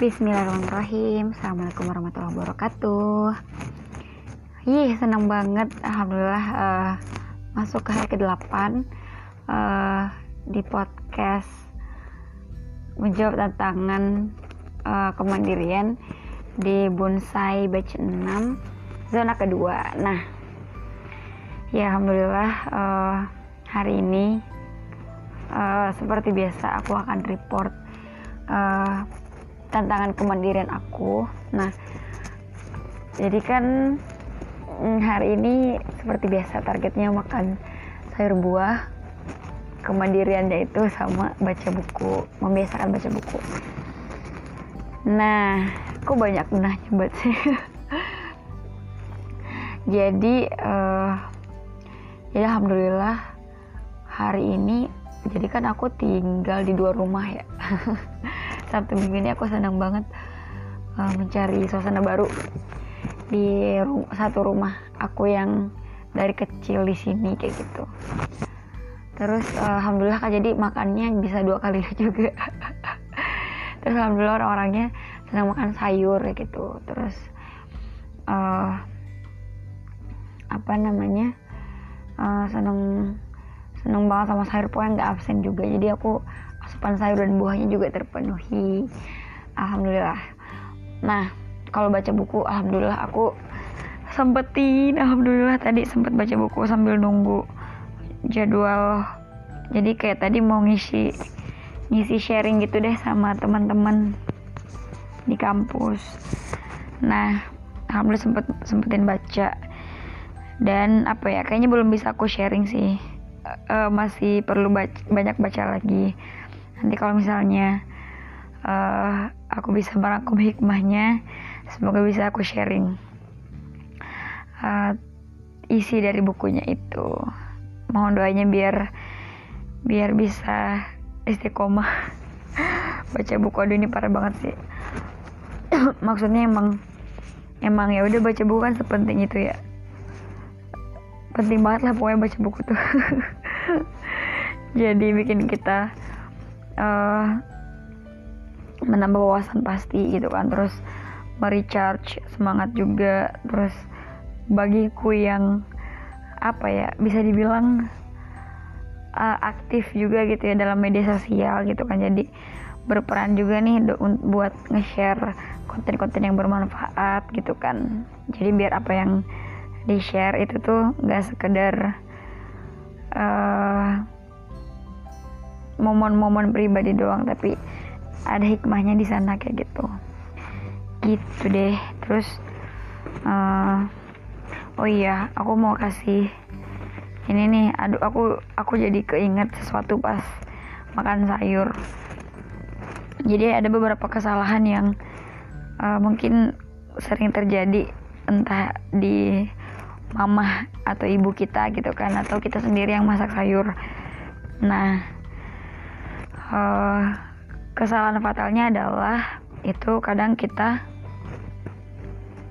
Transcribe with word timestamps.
Bismillahirrahmanirrahim. 0.00 1.36
Assalamualaikum 1.36 1.92
warahmatullahi 1.92 2.32
wabarakatuh. 2.32 3.36
Ih 4.64 4.96
senang 4.96 5.28
banget. 5.28 5.68
Alhamdulillah 5.84 6.46
uh, 6.56 6.92
Masuk 7.52 7.84
ke 7.84 7.92
hari 7.92 8.08
ke-8 8.08 8.86
uh, 9.50 10.08
Di 10.48 10.64
podcast 10.64 11.52
Menjawab 12.96 13.36
tantangan 13.36 14.32
uh, 14.88 15.12
Kemandirian 15.20 16.00
Di 16.56 16.88
Bonsai 16.88 17.68
Batch 17.68 18.00
6 18.00 19.12
Zona 19.12 19.36
kedua. 19.36 20.00
Nah 20.00 20.24
Ya 21.76 21.92
Alhamdulillah 21.92 22.52
uh, 22.72 23.16
Hari 23.68 24.00
ini 24.00 24.49
uh, 25.50 25.90
Seperti 25.98 26.30
biasa 26.32 26.80
Aku 26.82 26.94
akan 26.96 27.18
report 27.26 27.74
uh, 28.50 29.04
tantangan 29.70 30.12
kemandirian 30.14 30.68
aku. 30.70 31.24
Nah 31.54 31.70
jadi 33.20 33.38
kan 33.42 33.64
mm, 34.82 34.98
hari 35.02 35.38
ini 35.38 35.54
seperti 36.02 36.26
biasa 36.26 36.62
targetnya 36.66 37.14
makan 37.14 37.54
sayur 38.14 38.34
buah. 38.38 38.98
Kemandiriannya 39.80 40.68
itu 40.68 40.92
sama 40.92 41.32
baca 41.40 41.68
buku 41.72 42.28
membiasakan 42.44 42.92
baca 42.92 43.08
buku. 43.08 43.38
Nah 45.08 45.72
aku 46.04 46.12
banyak 46.20 46.44
nanya 46.52 46.90
buat 46.92 47.12
sih. 47.24 47.32
Jadi 49.96 50.44
uh, 50.60 51.16
ya 52.36 52.44
alhamdulillah 52.44 53.16
hari 54.04 54.52
ini 54.52 54.99
jadi 55.28 55.46
kan 55.52 55.68
aku 55.68 55.92
tinggal 56.00 56.64
di 56.64 56.72
dua 56.72 56.96
rumah 56.96 57.28
ya. 57.28 57.44
Sabtu 58.72 58.96
minggu 58.96 59.20
ini 59.20 59.28
aku 59.36 59.44
senang 59.44 59.76
banget 59.76 60.08
uh, 60.96 61.12
mencari 61.12 61.68
suasana 61.68 62.00
baru 62.00 62.24
di 63.28 63.76
satu 64.16 64.42
rumah 64.42 64.74
aku 64.96 65.30
yang 65.30 65.70
dari 66.16 66.34
kecil 66.34 66.82
di 66.88 66.96
sini 66.96 67.36
kayak 67.36 67.54
gitu. 67.54 67.84
Terus 69.20 69.44
alhamdulillah 69.60 70.18
kak 70.18 70.32
jadi 70.32 70.56
makannya 70.56 71.20
bisa 71.20 71.44
dua 71.44 71.60
kali 71.60 71.84
juga. 72.00 72.32
Terus 73.84 73.96
alhamdulillah 73.96 74.40
orang-orangnya 74.40 74.88
senang 75.28 75.52
makan 75.52 75.70
sayur 75.76 76.18
kayak 76.24 76.48
gitu. 76.48 76.80
Terus 76.88 77.14
uh, 78.26 78.80
apa 80.50 80.72
namanya 80.74 81.36
uh, 82.18 82.50
seneng 82.50 82.78
seneng 83.80 84.06
banget 84.12 84.36
sama 84.36 84.44
sayur 84.44 84.66
pokoknya 84.68 84.90
nggak 85.00 85.10
absen 85.16 85.36
juga. 85.40 85.64
Jadi 85.64 85.86
aku 85.92 86.20
asupan 86.64 86.94
sayur 87.00 87.24
dan 87.24 87.40
buahnya 87.40 87.66
juga 87.72 87.88
terpenuhi. 87.90 88.86
Alhamdulillah. 89.56 90.20
Nah 91.00 91.32
kalau 91.72 91.88
baca 91.88 92.10
buku 92.12 92.44
alhamdulillah 92.44 92.98
aku 93.08 93.32
sempetin. 94.12 95.00
Alhamdulillah 95.00 95.56
tadi 95.56 95.88
sempet 95.88 96.12
baca 96.12 96.34
buku 96.36 96.60
sambil 96.68 97.00
nunggu 97.00 97.48
jadwal. 98.28 99.02
Jadi 99.72 99.96
kayak 99.96 100.20
tadi 100.20 100.42
mau 100.42 100.60
ngisi 100.60 101.14
ngisi 101.90 102.16
sharing 102.22 102.62
gitu 102.62 102.78
deh 102.78 102.94
sama 103.00 103.32
teman-teman 103.34 104.12
di 105.24 105.34
kampus. 105.40 105.98
Nah 107.00 107.40
alhamdulillah 107.88 108.24
sempet 108.28 108.44
sempetin 108.68 109.08
baca. 109.08 109.56
Dan 110.60 111.08
apa 111.08 111.32
ya 111.32 111.40
kayaknya 111.40 111.72
belum 111.72 111.88
bisa 111.88 112.12
aku 112.12 112.28
sharing 112.28 112.68
sih 112.68 113.00
uh, 113.44 113.88
masih 113.88 114.44
perlu 114.44 114.68
baca, 114.72 114.96
banyak 115.08 115.36
baca 115.36 115.78
lagi. 115.78 116.14
Nanti 116.80 116.94
kalau 116.96 117.16
misalnya 117.16 117.84
uh, 118.64 119.28
aku 119.52 119.72
bisa 119.76 119.96
merangkum 119.96 120.36
hikmahnya 120.40 121.20
semoga 121.70 122.02
bisa 122.02 122.28
aku 122.32 122.42
sharing 122.42 122.98
uh, 124.64 124.92
isi 125.70 126.00
dari 126.02 126.20
bukunya 126.24 126.64
itu. 126.66 127.08
Mohon 127.90 128.12
doanya 128.22 128.44
biar 128.46 128.76
biar 129.84 130.10
bisa 130.14 130.84
istiqomah. 131.26 131.88
Baca 133.14 133.34
buku 133.42 133.56
aduh 133.58 133.76
ini 133.76 133.86
parah 133.90 134.10
banget 134.12 134.34
sih. 134.42 134.56
Maksudnya 136.06 136.46
emang 136.46 136.78
emang 137.60 137.92
ya 137.92 138.02
udah 138.08 138.20
baca 138.24 138.42
buku 138.42 138.60
kan 138.64 138.74
sepenting 138.76 139.20
itu 139.20 139.52
ya 139.52 139.56
penting 141.34 141.62
banget 141.62 141.80
lah 141.86 141.94
pokoknya 141.94 142.18
baca 142.26 142.38
buku 142.42 142.60
tuh. 142.66 142.74
Jadi 144.80 145.06
bikin 145.14 145.50
kita 145.50 145.90
uh, 146.78 147.26
menambah 148.86 149.20
wawasan 149.20 149.62
pasti 149.62 150.14
gitu 150.14 150.30
kan. 150.30 150.50
Terus 150.50 150.74
merecharge 151.42 152.18
semangat 152.34 152.74
juga. 152.74 153.34
Terus 153.46 153.74
bagiku 154.50 155.14
yang 155.14 155.62
apa 156.40 156.66
ya 156.72 156.88
bisa 156.96 157.20
dibilang 157.20 157.84
uh, 159.14 159.38
aktif 159.44 159.92
juga 159.92 160.24
gitu 160.24 160.50
ya 160.50 160.54
dalam 160.58 160.82
media 160.82 161.06
sosial 161.06 161.66
gitu 161.66 161.86
kan. 161.86 162.02
Jadi 162.02 162.26
berperan 162.90 163.38
juga 163.38 163.62
nih 163.62 163.86
buat 164.24 164.50
nge-share 164.72 165.36
konten-konten 165.70 166.26
yang 166.26 166.34
bermanfaat 166.34 167.22
gitu 167.30 167.54
kan. 167.54 168.02
Jadi 168.34 168.50
biar 168.50 168.74
apa 168.74 168.90
yang 168.90 169.22
di 169.88 169.96
share 170.00 170.36
itu 170.40 170.60
tuh 170.60 170.92
gak 171.00 171.24
sekedar 171.24 171.96
uh, 173.16 174.04
momen-momen 175.80 176.52
pribadi 176.52 176.92
doang 176.92 177.24
tapi 177.24 177.56
ada 178.28 178.44
hikmahnya 178.44 178.94
di 179.00 179.06
sana 179.08 179.40
kayak 179.40 179.64
gitu. 179.64 179.84
Gitu 181.00 181.44
deh. 181.48 181.76
Terus 182.04 182.28
uh, 183.24 183.88
oh 184.76 184.88
iya 184.88 185.32
aku 185.32 185.52
mau 185.56 185.72
kasih 185.74 186.28
ini 187.32 187.42
nih. 187.48 187.66
Aduh 187.80 188.00
aku 188.04 188.22
aku 188.60 188.76
jadi 188.76 189.00
keinget 189.04 189.48
sesuatu 189.56 189.96
pas 189.96 190.20
makan 190.92 191.24
sayur. 191.24 191.72
Jadi 193.24 193.52
ada 193.52 193.68
beberapa 193.68 194.08
kesalahan 194.08 194.64
yang 194.64 194.86
uh, 195.80 196.00
mungkin 196.00 196.56
sering 197.00 197.32
terjadi 197.32 197.88
entah 198.28 198.76
di 198.92 199.48
mama 200.20 200.68
atau 200.84 201.08
ibu 201.08 201.32
kita 201.32 201.72
gitu 201.72 201.96
kan 201.96 202.12
atau 202.20 202.36
kita 202.36 202.60
sendiri 202.60 202.92
yang 202.92 203.08
masak 203.08 203.32
sayur. 203.32 203.72
Nah 204.60 205.00
uh, 206.52 207.16
kesalahan 207.72 208.20
fatalnya 208.20 208.68
adalah 208.68 209.40
itu 209.64 209.96
kadang 210.04 210.36
kita 210.36 210.84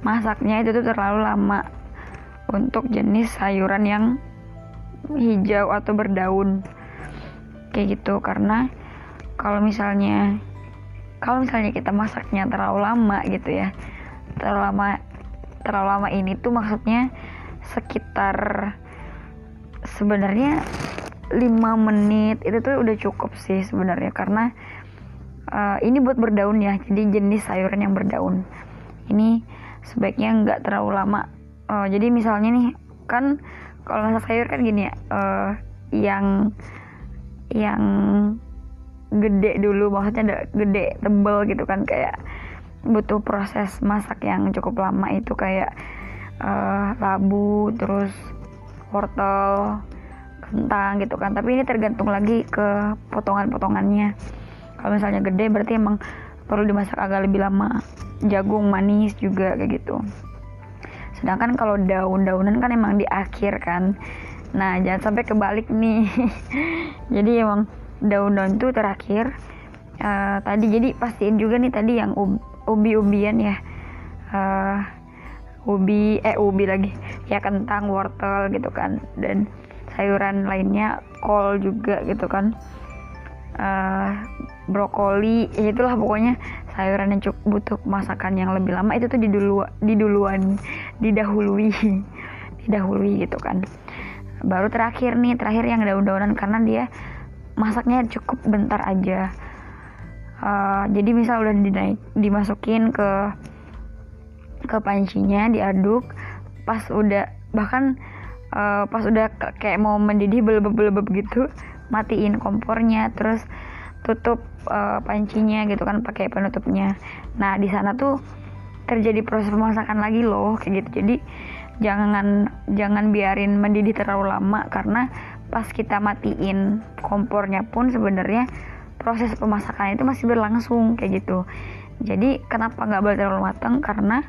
masaknya 0.01 0.65
itu 0.65 0.73
tuh 0.81 0.85
terlalu 0.89 1.21
lama 1.21 1.61
untuk 2.49 2.89
jenis 2.89 3.29
sayuran 3.37 3.85
yang 3.85 4.03
hijau 5.13 5.69
atau 5.69 5.93
berdaun. 5.93 6.65
Kayak 7.69 8.01
gitu 8.01 8.17
karena 8.17 8.65
kalau 9.37 9.61
misalnya 9.61 10.41
kalau 11.21 11.45
misalnya 11.45 11.69
kita 11.69 11.93
masaknya 11.93 12.49
terlalu 12.49 12.81
lama 12.81 13.21
gitu 13.29 13.53
ya 13.53 13.69
terlalu 14.39 14.59
lama 14.65 14.87
terlalu 15.61 15.87
lama 15.87 16.09
ini 16.09 16.33
tuh 16.39 16.51
maksudnya 16.55 17.11
sekitar 17.73 18.37
sebenarnya 19.85 20.63
5 21.29 21.39
menit. 21.77 22.41
Itu 22.41 22.59
tuh 22.65 22.81
udah 22.81 22.95
cukup 22.97 23.31
sih 23.37 23.61
sebenarnya 23.61 24.11
karena 24.11 24.51
uh, 25.53 25.77
ini 25.81 26.01
buat 26.01 26.17
berdaun 26.17 26.61
ya. 26.61 26.77
Jadi 26.81 27.19
jenis 27.19 27.45
sayuran 27.45 27.85
yang 27.85 27.93
berdaun. 27.93 28.45
Ini 29.09 29.41
sebaiknya 29.85 30.29
nggak 30.45 30.59
terlalu 30.65 30.91
lama. 30.93 31.21
Uh, 31.69 31.85
jadi 31.85 32.09
misalnya 32.09 32.49
nih 32.49 32.67
kan 33.05 33.37
kalau 33.85 34.09
masak 34.09 34.29
sayur 34.29 34.45
kan 34.49 34.61
gini 34.61 34.89
ya 34.89 34.93
uh, 35.09 35.49
yang 35.89 36.53
yang 37.49 37.81
gede 39.09 39.57
dulu 39.57 39.89
maksudnya 39.89 40.21
ada 40.25 40.37
gede 40.53 40.97
tebel 41.01 41.37
gitu 41.49 41.63
kan. 41.65 41.85
Kayak 41.85 42.17
butuh 42.85 43.21
proses 43.21 43.81
masak 43.85 44.21
yang 44.25 44.49
cukup 44.53 44.81
lama 44.81 45.13
itu. 45.13 45.33
Kayak 45.37 45.73
uh, 46.39 46.95
labu 46.97 47.71
terus 47.75 48.11
wortel 48.89 49.79
kentang 50.49 51.03
gitu 51.03 51.15
kan. 51.15 51.35
Tapi 51.37 51.59
ini 51.59 51.63
tergantung 51.63 52.09
lagi 52.09 52.43
ke 52.47 52.97
potongan-potongannya. 53.13 54.17
Kalau 54.79 54.91
misalnya 54.95 55.21
gede 55.21 55.45
berarti 55.51 55.73
emang 55.77 56.01
perlu 56.49 56.65
dimasak 56.65 56.97
agak 56.97 57.29
lebih 57.29 57.45
lama. 57.45 57.83
Jagung 58.25 58.67
manis 58.67 59.15
juga 59.21 59.55
kayak 59.55 59.79
gitu. 59.79 60.01
Sedangkan 61.19 61.55
kalau 61.55 61.75
daun-daunan 61.77 62.59
kan 62.63 62.71
emang 62.71 62.97
di 62.97 63.05
akhir 63.07 63.59
kan. 63.63 63.95
Nah 64.55 64.81
jangan 64.81 65.11
sampai 65.11 65.23
kebalik 65.27 65.67
nih. 65.69 66.07
Jadi 67.15 67.31
emang 67.43 67.69
daun-daun 68.01 68.57
itu 68.57 68.71
terakhir. 68.71 69.35
Uh, 69.99 70.39
tadi 70.47 70.71
jadi 70.71 70.95
pastiin 70.95 71.35
juga 71.35 71.59
nih 71.59 71.75
tadi 71.75 71.99
yang 71.99 72.15
ubi-ubian 72.63 73.35
ya. 73.35 73.59
Uh, 74.31 74.79
ubi 75.67 76.21
eh 76.23 76.37
ubi 76.39 76.63
lagi. 76.67 76.91
Ya 77.27 77.43
kentang 77.43 77.91
wortel 77.91 78.51
gitu 78.53 78.69
kan. 78.71 79.01
Dan 79.19 79.49
sayuran 79.97 80.47
lainnya 80.47 81.03
kol 81.19 81.59
juga 81.59 82.03
gitu 82.07 82.29
kan. 82.29 82.55
Uh, 83.59 84.15
brokoli 84.71 85.51
ya 85.51 85.75
itulah 85.75 85.99
pokoknya 85.99 86.39
sayuran 86.71 87.11
yang 87.11 87.19
cukup 87.19 87.43
butuh 87.59 87.77
masakan 87.83 88.39
yang 88.39 88.55
lebih 88.55 88.71
lama. 88.71 88.95
Itu 88.95 89.11
tuh 89.11 89.19
didulu 89.19 89.67
diduluan 89.83 90.55
didahului 91.03 91.73
didahului 92.63 93.27
gitu 93.27 93.35
kan. 93.41 93.65
Baru 94.39 94.71
terakhir 94.71 95.19
nih 95.19 95.35
terakhir 95.35 95.67
yang 95.67 95.83
daun-daunan 95.83 96.31
karena 96.39 96.63
dia 96.63 96.83
masaknya 97.59 98.07
cukup 98.07 98.39
bentar 98.47 98.79
aja. 98.87 99.35
Uh, 100.39 100.87
jadi 100.95 101.11
misal 101.11 101.43
udah 101.43 101.51
dinaik 101.51 101.99
dimasukin 102.15 102.95
ke 102.95 103.35
ke 104.69 104.77
pancinya 104.77 105.49
diaduk 105.49 106.05
pas 106.69 106.85
udah 106.93 107.25
bahkan 107.49 107.97
uh, 108.53 108.85
pas 108.85 109.01
udah 109.01 109.33
kayak 109.57 109.81
mau 109.81 109.97
mendidih 109.97 110.45
belebeb-belebeb 110.45 111.09
gitu 111.17 111.49
matiin 111.89 112.37
kompornya 112.37 113.09
terus 113.17 113.41
tutup 114.05 114.39
uh, 114.69 115.01
pancinya 115.03 115.67
gitu 115.67 115.83
kan 115.83 116.05
pakai 116.05 116.31
penutupnya. 116.31 116.95
Nah 117.35 117.59
di 117.59 117.67
sana 117.67 117.97
tuh 117.97 118.21
terjadi 118.87 119.21
proses 119.21 119.51
pemasakan 119.51 119.99
lagi 119.99 120.21
loh 120.23 120.55
kayak 120.55 120.85
gitu. 120.85 120.89
Jadi 121.03 121.15
jangan 121.83 122.47
jangan 122.75 123.11
biarin 123.11 123.59
mendidih 123.59 123.95
terlalu 123.95 124.31
lama 124.31 124.67
karena 124.71 125.09
pas 125.49 125.65
kita 125.69 125.97
matiin 125.97 126.85
kompornya 127.01 127.65
pun 127.65 127.89
sebenarnya 127.89 128.45
proses 129.01 129.33
pemasakan 129.35 129.97
itu 129.97 130.03
masih 130.05 130.25
berlangsung 130.29 130.95
kayak 130.95 131.23
gitu. 131.23 131.43
Jadi 131.99 132.39
kenapa 132.47 132.87
nggak 132.87 133.03
boleh 133.03 133.17
terlalu 133.17 133.41
matang? 133.51 133.83
Karena 133.83 134.23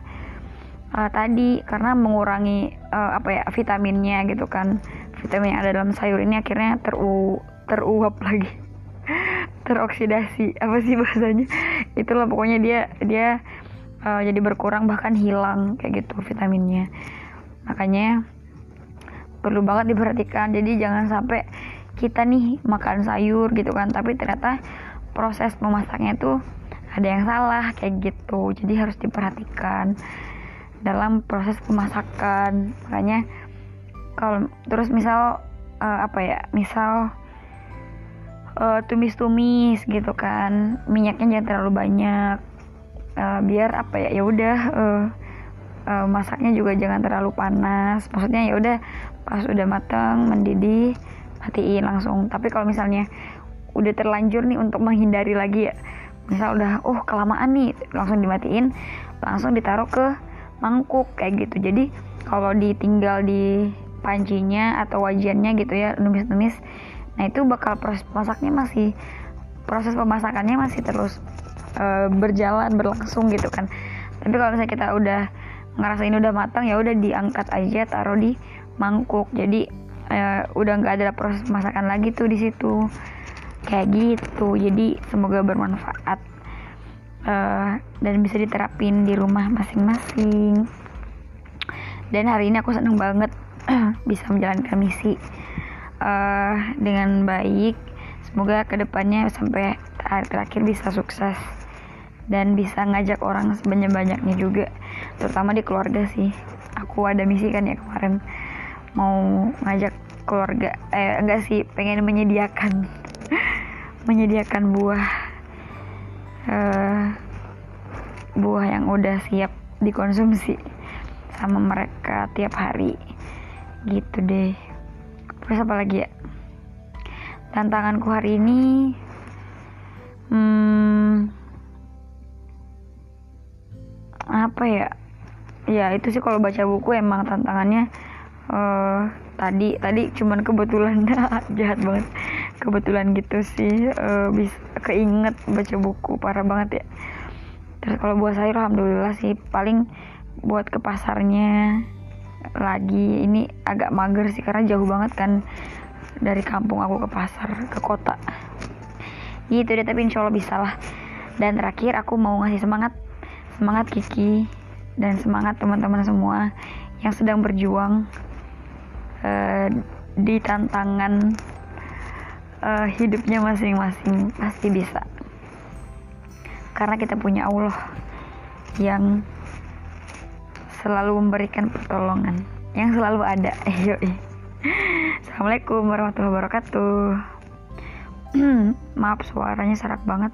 uh, 0.94 1.08
tadi 1.10 1.62
karena 1.62 1.94
mengurangi 1.94 2.74
uh, 2.90 3.18
apa 3.18 3.28
ya 3.30 3.44
vitaminnya 3.50 4.26
gitu 4.26 4.46
kan. 4.50 4.82
Vitamin 5.20 5.52
yang 5.52 5.60
ada 5.60 5.70
dalam 5.76 5.92
sayur 5.92 6.18
ini 6.18 6.40
akhirnya 6.40 6.80
teru 6.80 7.42
teruap 7.68 8.18
lagi. 8.26 8.50
Teroksidasi 9.66 10.58
apa 10.58 10.76
sih 10.82 10.94
bahasanya? 10.98 11.46
Itulah 11.94 12.26
pokoknya 12.26 12.58
dia 12.58 12.80
dia 13.02 13.28
uh, 14.02 14.20
jadi 14.24 14.38
berkurang 14.42 14.90
bahkan 14.90 15.14
hilang 15.14 15.78
kayak 15.78 16.06
gitu 16.06 16.18
vitaminnya. 16.24 16.90
Makanya 17.68 18.26
perlu 19.40 19.62
banget 19.62 19.94
diperhatikan. 19.94 20.52
Jadi 20.52 20.80
jangan 20.80 21.06
sampai 21.06 21.46
kita 21.98 22.24
nih 22.24 22.62
makan 22.64 23.04
sayur 23.04 23.52
gitu 23.52 23.76
kan 23.76 23.92
tapi 23.92 24.16
ternyata 24.16 24.56
proses 25.12 25.52
memasaknya 25.60 26.16
tuh 26.16 26.40
ada 26.90 27.06
yang 27.06 27.22
salah 27.28 27.70
kayak 27.76 28.10
gitu. 28.10 28.56
Jadi 28.56 28.72
harus 28.74 28.96
diperhatikan 28.98 29.94
dalam 30.80 31.24
proses 31.24 31.56
pemasakan. 31.64 32.72
Makanya 32.88 33.24
kalau 34.16 34.48
terus 34.68 34.88
misal 34.92 35.40
uh, 35.80 35.98
apa 36.04 36.18
ya 36.20 36.38
misal 36.52 37.12
uh, 38.60 38.80
tumis-tumis 38.88 39.84
gitu 39.88 40.12
kan 40.12 40.82
minyaknya 40.90 41.38
jangan 41.40 41.46
terlalu 41.48 41.70
banyak 41.72 42.36
uh, 43.16 43.40
biar 43.44 43.70
apa 43.76 43.96
ya 43.96 44.08
ya 44.20 44.22
udah 44.24 44.58
uh, 44.72 45.04
uh, 45.88 46.06
masaknya 46.08 46.52
juga 46.52 46.76
jangan 46.76 47.00
terlalu 47.00 47.30
panas. 47.32 48.08
Maksudnya 48.12 48.50
ya 48.50 48.54
udah 48.56 48.76
pas 49.24 49.44
udah 49.46 49.66
matang 49.68 50.28
mendidih 50.28 50.96
matiin 51.40 51.84
langsung. 51.84 52.28
Tapi 52.28 52.52
kalau 52.52 52.68
misalnya 52.68 53.08
udah 53.72 53.92
terlanjur 53.94 54.42
nih 54.44 54.58
untuk 54.58 54.82
menghindari 54.82 55.32
lagi 55.36 55.70
ya 55.70 55.74
misal 56.30 56.54
udah 56.54 56.82
oh 56.86 57.02
kelamaan 57.02 57.50
nih 57.50 57.70
langsung 57.90 58.22
dimatiin 58.22 58.70
langsung 59.18 59.50
ditaruh 59.52 59.90
ke 59.90 60.14
mangkuk 60.60 61.08
kayak 61.16 61.48
gitu. 61.48 61.60
Jadi 61.60 61.84
kalau 62.24 62.52
ditinggal 62.54 63.24
di 63.24 63.68
pancinya 64.00 64.80
atau 64.80 65.04
wajannya 65.04 65.60
gitu 65.60 65.76
ya 65.76 65.92
numis-numis 66.00 66.56
nah 67.20 67.28
itu 67.28 67.44
bakal 67.44 67.76
proses 67.76 68.00
masaknya 68.16 68.48
masih 68.48 68.96
proses 69.68 69.92
pemasakannya 69.92 70.56
masih 70.56 70.80
terus 70.80 71.20
uh, 71.76 72.08
berjalan 72.08 72.72
berlangsung 72.74 73.28
gitu 73.28 73.52
kan. 73.52 73.68
Tapi 74.24 74.34
kalau 74.34 74.56
misalnya 74.56 74.72
kita 74.72 74.86
udah 74.96 75.20
ngerasa 75.76 76.02
ini 76.08 76.16
udah 76.16 76.32
matang 76.32 76.64
ya 76.66 76.80
udah 76.80 76.96
diangkat 76.96 77.46
aja 77.52 77.84
taruh 77.86 78.16
di 78.16 78.40
mangkuk. 78.80 79.28
Jadi 79.36 79.68
uh, 80.10 80.48
udah 80.56 80.74
nggak 80.80 80.94
ada 80.96 81.12
proses 81.12 81.44
pemasakan 81.44 81.86
lagi 81.92 82.10
tuh 82.10 82.26
di 82.26 82.40
situ. 82.40 82.88
Kayak 83.68 83.86
gitu. 83.92 84.56
Jadi 84.56 84.96
semoga 85.12 85.44
bermanfaat 85.44 86.29
uh, 87.30 87.78
dan 88.02 88.14
bisa 88.26 88.36
diterapin 88.36 89.06
di 89.06 89.14
rumah 89.14 89.46
masing-masing. 89.46 90.66
Dan 92.10 92.26
hari 92.26 92.50
ini 92.50 92.58
aku 92.58 92.74
seneng 92.74 92.98
banget 92.98 93.30
bisa 94.10 94.26
menjalankan 94.26 94.74
misi 94.74 95.14
uh, 96.02 96.74
dengan 96.82 97.22
baik. 97.22 97.78
Semoga 98.26 98.66
ke 98.66 98.78
depannya 98.78 99.30
sampai 99.30 99.78
hari 100.02 100.26
terakhir 100.26 100.62
bisa 100.66 100.90
sukses 100.90 101.38
dan 102.30 102.54
bisa 102.54 102.86
ngajak 102.86 103.18
orang 103.22 103.58
sebanyak-banyaknya 103.58 104.34
juga 104.38 104.66
terutama 105.18 105.54
di 105.54 105.62
keluarga 105.62 106.06
sih. 106.10 106.30
Aku 106.78 107.06
ada 107.06 107.26
misi 107.26 107.50
kan 107.50 107.66
ya 107.66 107.78
kemarin 107.78 108.22
mau 108.94 109.50
ngajak 109.62 109.94
keluarga 110.26 110.74
eh 110.94 111.18
enggak 111.18 111.46
sih 111.46 111.62
pengen 111.74 112.02
menyediakan 112.06 112.86
menyediakan 114.08 114.74
buah 114.74 115.19
uh, 116.48 117.12
buah 118.38 118.66
yang 118.68 118.88
udah 118.88 119.20
siap 119.28 119.52
dikonsumsi 119.82 120.56
sama 121.36 121.60
mereka 121.60 122.30
tiap 122.36 122.56
hari. 122.56 122.96
Gitu 123.84 124.18
deh. 124.24 124.52
Terus 125.44 125.58
apa 125.64 125.74
lagi 125.80 126.06
ya? 126.06 126.08
Tantanganku 127.50 128.06
hari 128.08 128.38
ini 128.38 128.94
hmm, 130.30 131.14
apa 134.30 134.64
ya? 134.68 134.88
Ya 135.68 135.92
itu 135.92 136.14
sih 136.14 136.22
kalau 136.22 136.40
baca 136.40 136.62
buku 136.64 136.96
emang 136.96 137.26
tantangannya 137.26 137.90
uh, 138.50 139.06
tadi 139.38 139.78
tadi 139.80 140.02
cuman 140.12 140.44
kebetulan 140.44 141.06
jahat 141.58 141.78
banget 141.80 142.06
kebetulan 142.60 143.16
gitu 143.16 143.40
sih 143.40 143.88
uh, 143.96 144.28
bisa 144.30 144.54
keinget 144.84 145.34
baca 145.48 145.76
buku 145.80 146.20
parah 146.20 146.44
banget 146.44 146.84
ya. 146.84 146.84
Terus 147.80 147.96
kalau 147.96 148.20
buat 148.20 148.36
sayur 148.36 148.54
alhamdulillah 148.60 149.16
sih 149.16 149.32
paling 149.48 149.88
buat 150.44 150.68
ke 150.68 150.76
pasarnya 150.76 151.80
lagi. 152.52 153.24
Ini 153.24 153.64
agak 153.64 153.90
mager 153.90 154.28
sih 154.30 154.44
karena 154.44 154.68
jauh 154.68 154.84
banget 154.84 155.16
kan 155.16 155.40
dari 156.20 156.44
kampung 156.44 156.84
aku 156.84 157.02
ke 157.04 157.08
pasar 157.08 157.48
ke 157.72 157.80
kota. 157.80 158.20
Gitu 159.48 159.66
deh 159.66 159.82
tapi 159.82 160.04
insya 160.04 160.20
Allah 160.20 160.36
bisa 160.36 160.54
lah. 160.60 160.74
Dan 161.40 161.56
terakhir 161.56 161.96
aku 161.96 162.20
mau 162.20 162.44
ngasih 162.44 162.60
semangat. 162.60 162.92
Semangat 163.56 163.88
Kiki 163.92 164.44
dan 165.00 165.16
semangat 165.20 165.56
teman-teman 165.60 166.00
semua 166.04 166.52
yang 167.00 167.12
sedang 167.16 167.40
berjuang 167.40 168.04
uh, 169.24 169.68
di 170.16 170.36
tantangan 170.40 171.32
uh, 172.64 172.86
hidupnya 172.88 173.40
masing-masing 173.40 174.32
pasti 174.36 174.68
bisa. 174.72 175.04
Karena 176.76 176.96
kita 176.96 177.16
punya 177.16 177.48
Allah 177.48 177.76
yang 178.80 179.20
selalu 180.80 181.20
memberikan 181.20 181.68
pertolongan 181.68 182.40
yang 182.72 182.94
selalu 182.96 183.20
ada. 183.20 183.52
Yoi. 183.88 184.12
Assalamualaikum 185.24 185.84
warahmatullahi 185.88 186.32
wabarakatuh. 186.36 186.96
Maaf 189.00 189.20
suaranya 189.28 189.76
serak 189.76 190.00
banget 190.06 190.32